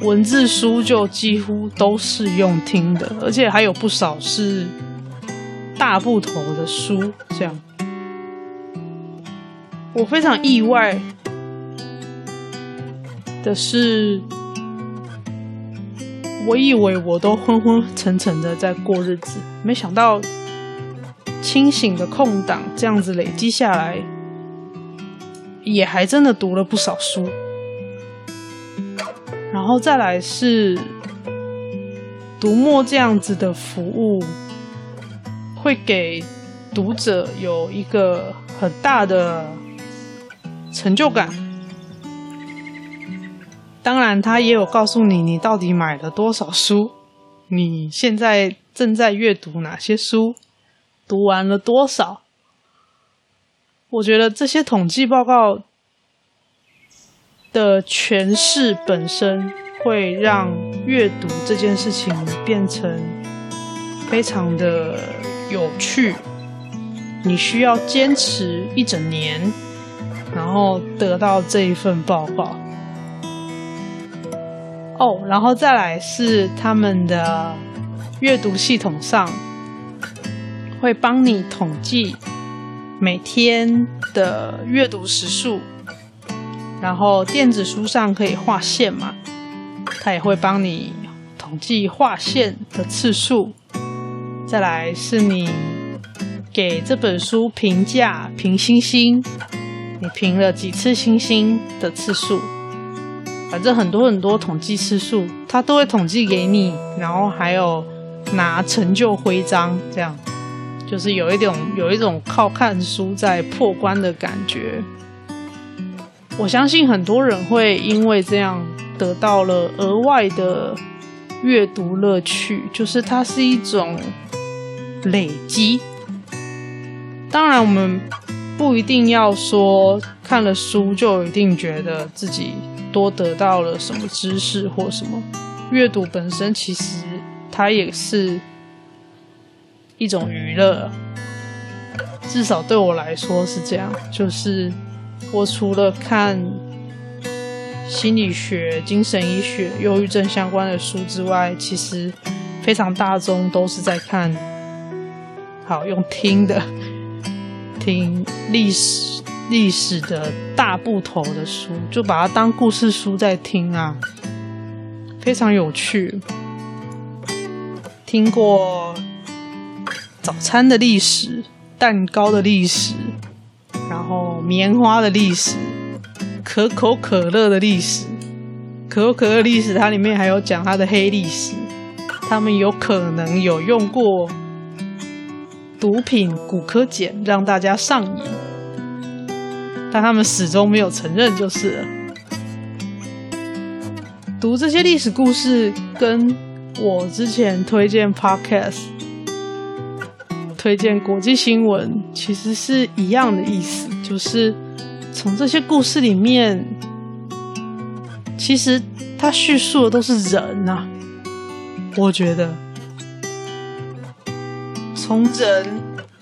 [0.00, 4.66] 文字书就几乎都是用听的，而且还有不少是
[5.78, 7.12] 大部头的书。
[7.38, 7.56] 这样，
[9.92, 10.98] 我非常意外。
[13.44, 14.20] 的是，
[16.46, 20.20] 我以为我都昏昏沉沉的在过日子，没想到
[21.40, 23.96] 清醒的空档这样子累积下来，
[25.62, 27.28] 也还真的读了不少书。
[29.52, 30.78] 然后再来是
[32.38, 34.22] 读墨这样子的服务，
[35.56, 36.22] 会给
[36.74, 39.46] 读者有一个很大的
[40.72, 41.43] 成就感。
[43.84, 46.92] 当然，他也有告诉你，你到底买了多少书，
[47.48, 50.34] 你现在正在阅读哪些书，
[51.06, 52.22] 读完了多少。
[53.90, 55.60] 我觉得这些统计报告
[57.52, 59.52] 的诠释本身，
[59.84, 60.50] 会让
[60.86, 62.12] 阅读这件事情
[62.46, 62.98] 变成
[64.08, 64.98] 非常的
[65.50, 66.14] 有趣。
[67.22, 69.52] 你需要坚持一整年，
[70.34, 72.58] 然后得到这一份报告。
[74.98, 77.54] 哦然后再来是他们的
[78.20, 79.28] 阅读系统上
[80.80, 82.14] 会帮你统计
[83.00, 85.60] 每天的阅读时数，
[86.80, 89.14] 然后电子书上可以划线嘛，
[90.00, 90.92] 它也会帮你
[91.36, 93.52] 统计划线的次数。
[94.46, 95.50] 再来是你
[96.52, 99.24] 给这本书评价评星星，
[100.00, 102.40] 你评了几次星星的次数。
[103.50, 107.84] 反正很多很多统计次数，他都会统计给你，然后还有
[108.32, 110.16] 拿成就徽章，这样
[110.90, 114.82] 就是有一种有一种靠看书在破关的感觉。
[116.36, 118.60] 我相信很多人会因为这样
[118.98, 120.74] 得到了额外的
[121.42, 123.96] 阅读乐趣，就是它是一种
[125.04, 125.80] 累积。
[127.30, 128.00] 当然，我们
[128.58, 132.54] 不一定要说看了书就一定觉得自己。
[132.94, 135.20] 多得到了什么知识或什么？
[135.72, 137.02] 阅读本身其实
[137.50, 138.38] 它也是
[139.98, 140.88] 一种娱乐，
[142.28, 143.92] 至少对我来说是这样。
[144.12, 144.72] 就是
[145.32, 146.40] 我除了看
[147.88, 152.12] 心理学、精神医学、忧郁症相关的书之外，其实
[152.62, 154.32] 非常大众都是在看，
[155.66, 156.62] 好用听的，
[157.80, 159.23] 听历史。
[159.50, 163.96] 历史的大部头的书，就把它当故事书在听啊，
[165.20, 166.20] 非常有趣。
[168.06, 168.94] 听过
[170.22, 171.44] 早餐的历史、
[171.78, 172.94] 蛋糕的历史，
[173.90, 175.56] 然后棉花的历史、
[176.42, 178.06] 可口可乐的历史。
[178.88, 181.54] 可口可乐历史，它里面还有讲它的黑历史，
[182.28, 184.30] 他们有可能有用过
[185.80, 188.22] 毒品古柯碱，让大家上瘾。
[189.94, 191.86] 但他们始终没有承认，就是了。
[194.40, 196.34] 读这些历史故事，跟
[196.80, 198.80] 我之前推荐 Podcast、
[200.58, 203.88] 推荐国际新闻，其实是一样的意思。
[204.02, 204.52] 就是
[205.12, 206.66] 从这些故事里面，
[208.36, 208.82] 其实
[209.16, 210.84] 他叙述的都是人呐、
[211.96, 212.52] 我觉得
[214.96, 215.64] 从人、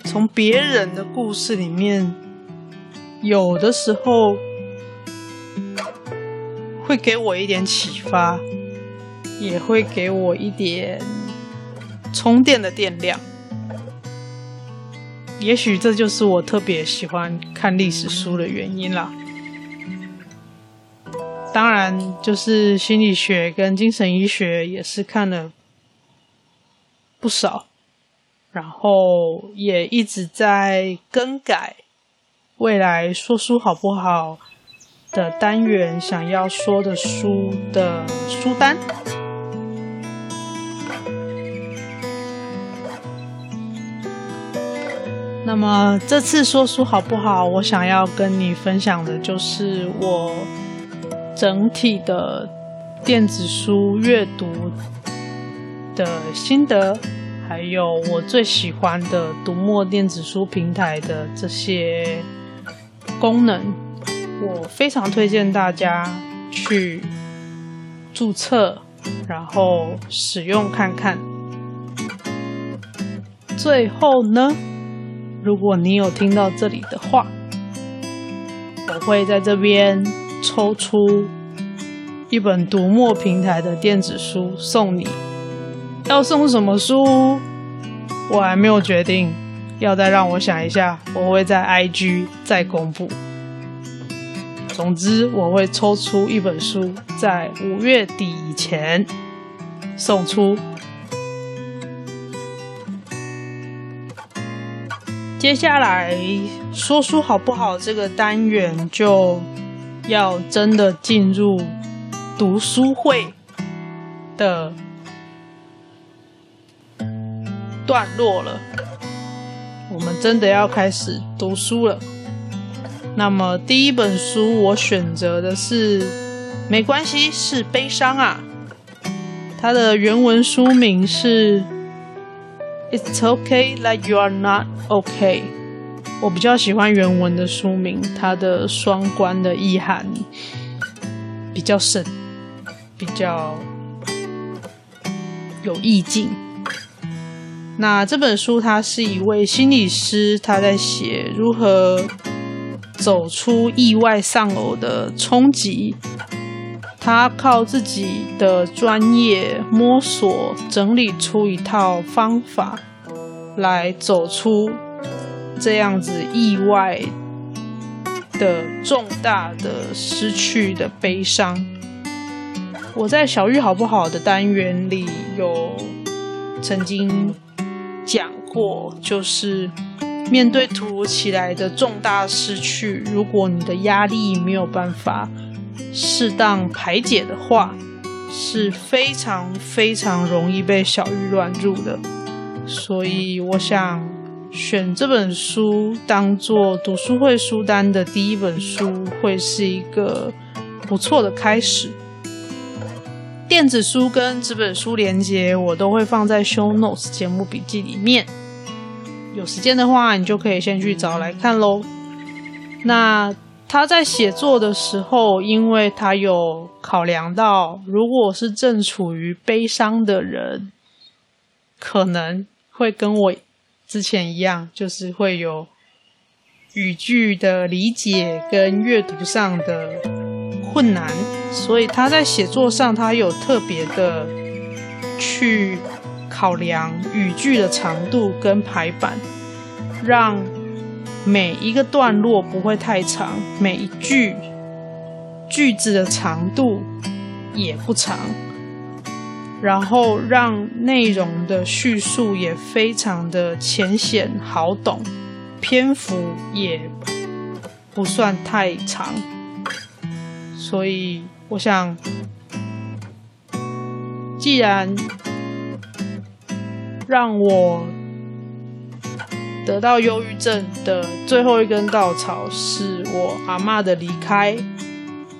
[0.03, 2.13] 从别人的故事里面，
[3.23, 4.35] 有的时候
[6.85, 8.37] 会给我一点启发，
[9.39, 11.01] 也会给我一点
[12.13, 13.17] 充电的电量。
[15.39, 19.09] 也许这就是我特别喜欢看历史书的原因啦。
[21.53, 25.53] 当然，就是心理学跟精神医学也是看了
[27.21, 27.67] 不少，
[28.51, 31.77] 然后也一直在更改
[32.63, 34.37] 未来说书好不好
[35.11, 38.77] 的单元，想要说的书的书单。
[45.45, 47.45] 那么这次说书好不好？
[47.45, 50.33] 我想要跟你分享的就是我
[51.35, 52.47] 整体的
[53.03, 54.47] 电子书阅读
[55.97, 56.97] 的心得，
[57.45, 62.23] 还有我最喜欢的读墨电子书平台的这些
[63.23, 63.73] 功能，
[64.41, 66.05] 我非常推荐大家
[66.51, 67.01] 去
[68.13, 68.81] 注册，
[69.29, 71.17] 然后使用看看。
[73.55, 74.51] 最后呢，
[75.41, 77.25] 如果你有听到这里的话，
[78.89, 80.05] 我会在这边
[80.41, 81.23] 抽出
[82.29, 85.07] 一本读墨平台的电子书送你。
[86.09, 87.39] 要送什么书，
[88.29, 89.33] 我还没有决定，
[89.79, 90.99] 要再让我想一下。
[91.13, 93.09] 我会在 IG 再公布。
[94.69, 99.05] 总之，我会抽出一本书，在五月底以前
[99.95, 100.57] 送出。
[105.37, 106.17] 接下来
[106.71, 107.77] 说书好不好？
[107.77, 109.41] 这个单元就
[110.07, 111.61] 要真的进入
[112.37, 113.33] 读书会
[114.37, 114.71] 的
[117.85, 118.59] 段落了。
[119.93, 121.99] 我们真的要开始读书了。
[123.15, 126.01] 那么第一本书我选择的是
[126.67, 128.39] 《没关系，是悲伤啊》。
[129.61, 131.63] 它的原文书名是。
[132.91, 135.43] It's okay that you are not OK。
[136.21, 140.05] 我比较喜欢原文的书名，它的双关的意涵
[141.53, 142.05] 比较深，
[142.95, 143.55] 比较
[145.63, 146.29] 有意境。
[147.77, 152.05] 那这本书，它是一位心理师，他在写如何
[152.93, 155.95] 走出意外丧偶的冲击。
[156.99, 162.79] 他靠自己的专业摸索，整理出一套方法，
[163.57, 164.71] 来走出
[165.59, 167.01] 这样子意外
[168.39, 171.65] 的重大的失去的悲伤。
[172.95, 175.05] 我在小玉好不好的单元里
[175.37, 175.75] 有
[176.61, 177.35] 曾经
[178.05, 179.69] 讲过，就是
[180.29, 185.29] 面对突如其来的重大失去，如果你的压力没有办法。
[185.91, 187.73] 适当排解的话，
[188.31, 191.97] 是非常非常容易被小玉乱入的。
[192.67, 194.07] 所以，我想
[194.51, 200.31] 选这本书当做读书会书单的第一本书，会是一个
[200.87, 201.89] 不错的开始。
[203.47, 208.25] 电子书跟纸本书连接，我都会放在 Show Notes 节目笔记里面。
[209.35, 211.81] 有时间的话，你就可以先去找来看喽。
[212.85, 213.35] 那。
[213.65, 220.71] 他在写作的时候，因为他有考量到，如果是正处于悲伤的人，
[221.79, 223.33] 可能会跟我
[223.87, 225.65] 之前一样，就是会有
[226.75, 229.99] 语句的理解跟阅读上的
[230.71, 231.11] 困难，
[231.53, 234.27] 所以他在写作上，他有特别的
[235.17, 235.77] 去
[236.29, 239.13] 考量语句的长度跟排版，
[240.03, 240.37] 让。
[241.25, 244.35] 每一个段落不会太长，每一句
[245.49, 246.83] 句子的长度
[247.53, 248.19] 也不长，
[249.61, 255.01] 然后让内容的叙述也非常的浅显好懂，
[255.61, 256.13] 篇幅
[256.53, 256.89] 也
[257.93, 259.13] 不算太长，
[260.57, 261.23] 所以
[261.53, 261.95] 我想，
[264.39, 264.95] 既然
[267.07, 267.85] 让我。
[269.65, 274.57] 得到忧郁症的最后一根稻草是我阿嬷的离开，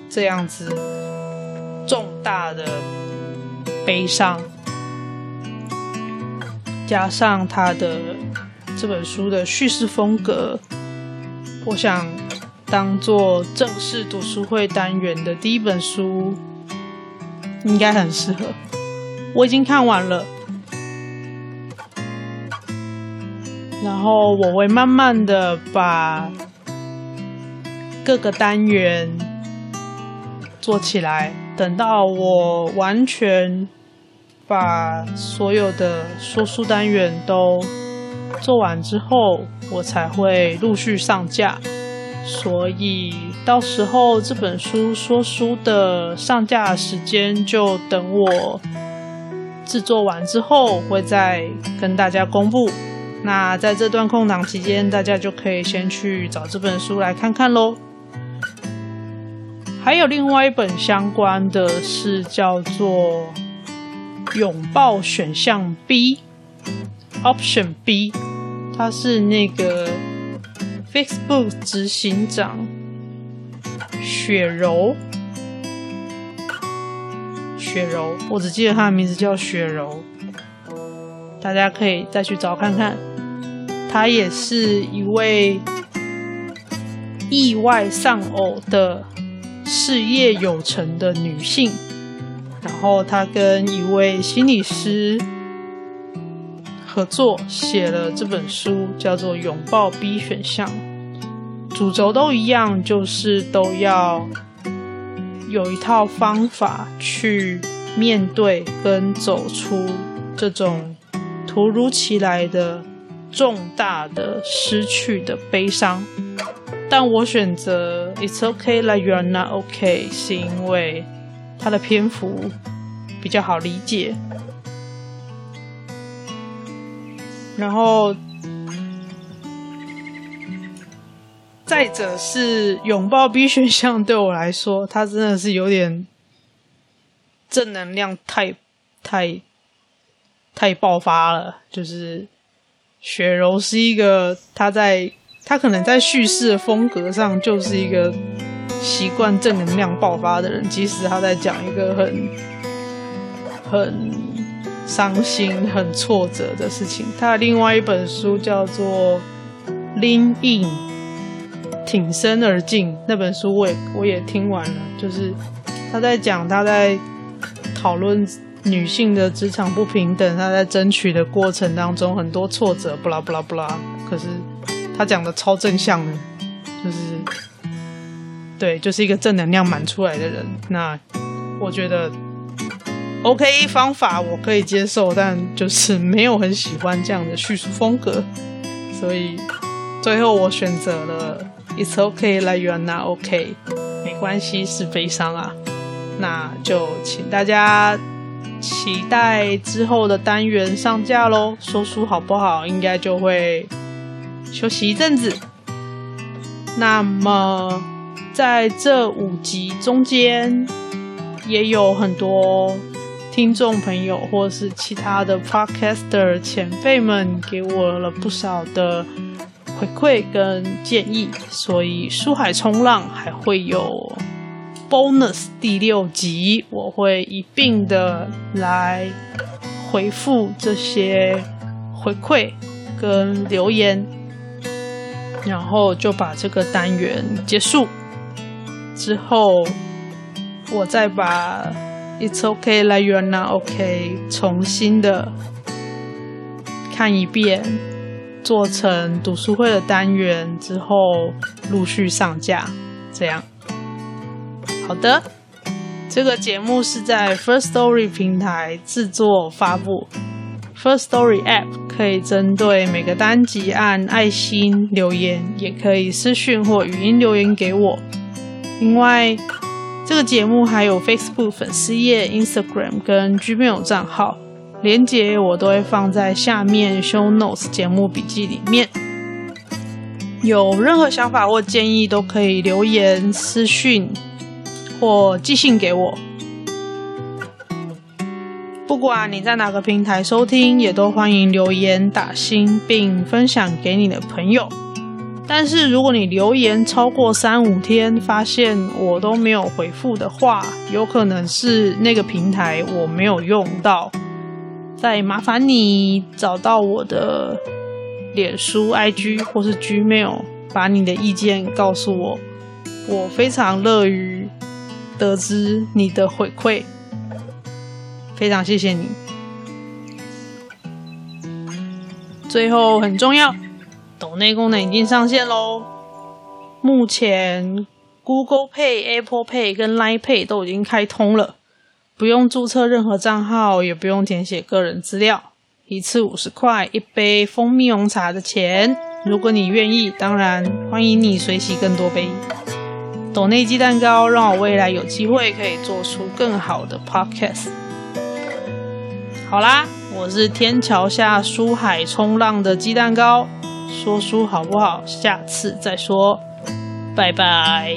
[0.08, 0.74] 这样子
[1.86, 2.64] 重大的
[3.84, 4.40] 悲伤，
[6.86, 7.98] 加上他的
[8.78, 10.58] 这本书的叙事风格，
[11.66, 12.06] 我想
[12.74, 16.34] 当做正式读书会单元的第一本书，
[17.64, 18.46] 应该很适合。
[19.32, 20.24] 我已经看完了，
[23.84, 26.28] 然后我会慢慢的把
[28.04, 29.08] 各个单元
[30.60, 33.68] 做起来，等到我完全
[34.48, 37.60] 把所有的说书单元都
[38.40, 41.60] 做完之后，我才会陆续上架。
[42.26, 43.14] 所以
[43.44, 48.60] 到时候这本书说书的上架时间，就等我
[49.64, 51.46] 制作完之后，会再
[51.80, 52.70] 跟大家公布。
[53.22, 57.76] 那在这段空档期间，大家就可以先去找这本书来看看喽。
[59.82, 63.28] 还有另外一本相关的是叫做
[64.38, 66.18] 《拥抱选项 B》
[67.22, 68.12] ，Option B，
[68.76, 69.88] 它是那个。
[70.94, 72.64] Facebook 执行长
[74.00, 74.94] 雪柔，
[77.58, 80.04] 雪柔，我只记得她的名字叫雪柔，
[81.42, 82.96] 大家可以再去找看看。
[83.90, 85.58] 她也是一位
[87.28, 89.04] 意外丧偶的
[89.64, 91.72] 事业有成的女性，
[92.62, 95.20] 然后她跟一位心理师。
[96.94, 100.70] 合作写了这本书，叫做《拥抱 B 选项》，
[101.74, 104.24] 主轴都一样，就是都要
[105.48, 107.60] 有一套方法去
[107.98, 109.86] 面对跟走出
[110.36, 110.94] 这种
[111.48, 112.80] 突如其来的
[113.32, 116.00] 重大的失去的悲伤。
[116.88, 121.04] 但我选择 It's okay like you're not okay，是因为
[121.58, 122.44] 它的篇幅
[123.20, 124.14] 比较好理解。
[127.56, 128.14] 然后，
[131.64, 136.06] 再者是拥抱 B 选项，对我来说，它真的是有点
[137.48, 138.54] 正能量太
[139.02, 139.40] 太
[140.54, 141.58] 太爆发了。
[141.70, 142.26] 就是
[143.00, 145.12] 雪柔是一个，他在
[145.44, 148.12] 他可能在叙事的风格上就是一个
[148.80, 152.28] 习惯正能量爆发的人，即使他在讲一个很
[153.70, 154.33] 很。
[154.86, 157.06] 伤心、很挫折的事情。
[157.18, 159.20] 他的另外一本书叫做
[159.98, 160.68] 《Lean In》，
[161.86, 162.96] 挺身而进。
[163.08, 165.32] 那本书我也我也听完了，就是
[165.90, 166.98] 他在讲他在
[167.74, 168.26] 讨论
[168.64, 173.78] 女性的职场不平等，他在争取的过程当中很多挫折，不啦不啦不啦。
[174.08, 174.26] 可是
[174.96, 176.12] 他讲的超正向的，
[176.84, 176.98] 就是
[178.58, 180.44] 对，就是一个正能量满出来的人。
[180.68, 180.98] 那
[181.58, 182.10] 我觉得。
[183.24, 188.22] OK，方法我可以接受，但就是没有很喜欢这样的叙述风格，
[189.00, 189.38] 所以
[190.02, 191.38] 最后我选择了
[191.78, 193.54] It's okay like you're not okay，
[194.04, 195.54] 没关系，是悲伤啊。
[196.18, 197.98] 那就请大家
[198.60, 201.56] 期待之后的单元上架喽。
[201.58, 202.66] 说书好不好？
[202.66, 203.66] 应该就会
[204.52, 205.34] 休息一阵子。
[206.76, 207.82] 那么
[208.34, 210.68] 在这五集中间，
[211.48, 212.76] 也有很多。
[213.34, 219.04] 听众朋友，或是其他的 podcaster 前辈们，给我了不少的
[219.76, 224.16] 回馈跟建议，所以书海冲浪还会有
[224.88, 229.10] bonus 第六集，我会一并的来
[229.90, 231.42] 回复这些
[231.92, 232.52] 回馈
[233.00, 234.06] 跟留言，
[235.44, 237.88] 然后就把这个单元结束
[238.94, 239.66] 之后，
[240.70, 241.68] 我再把。
[242.24, 244.16] It's okay, like you're not okay。
[244.30, 245.30] 重新的
[246.96, 247.62] 看一遍，
[248.42, 251.34] 做成读书会的单元之后，
[251.70, 252.64] 陆续上架。
[253.12, 253.42] 这样，
[254.88, 255.22] 好的。
[256.08, 260.08] 这个节目是在 First Story 平台制作发布。
[260.74, 267.98] First Story App 可以针对每个单集按爱心留言，也可以私讯或语音留言给我。
[268.80, 269.36] 另外，
[270.06, 274.36] 这个节目还有 Facebook 粉丝页、Instagram 跟 Gmail 账号，
[274.82, 278.88] 连接我都会放在下面 Show Notes 节目笔记里面。
[280.42, 284.10] 有任何想法或建议，都可以留言、私讯
[285.00, 286.18] 或寄信给我。
[288.86, 294.68] 不管你在哪个平台收听，也都欢迎留言打星，并分享给你的朋友。
[295.46, 304.10] 但是如果你留言超过三五天发现我都没有回复的话有可能是那个平台我没有用到。
[304.96, 307.58] 再麻烦你找到我的
[308.34, 310.40] 脸书 ig 或是 gmail
[310.72, 312.38] 把你的意见告诉我
[313.06, 314.48] 我非常乐于
[315.18, 316.82] 得知你的回馈。
[318.34, 319.06] 非常谢谢你。
[322.48, 323.54] 最后很重要。
[324.18, 325.82] 抖内功能已经上线喽。
[326.80, 327.86] 目前
[328.22, 331.56] Google Pay、Apple Pay 跟 Line Pay 都已经开通了，
[332.16, 335.42] 不用注册任何账号，也不用填写个人资料，
[335.86, 338.96] 一次五十块一杯蜂蜜红茶的钱。
[339.24, 342.28] 如果你愿意，当然欢迎你随喜更多杯。
[343.32, 347.68] 抖内鸡蛋糕，让我未来有机会可以做出更好的 Podcast。
[349.50, 353.48] 好啦，我是天桥下书海冲浪的鸡蛋糕，
[354.02, 355.02] 说书好不好？
[355.06, 356.40] 下次再说，
[357.16, 357.96] 拜拜。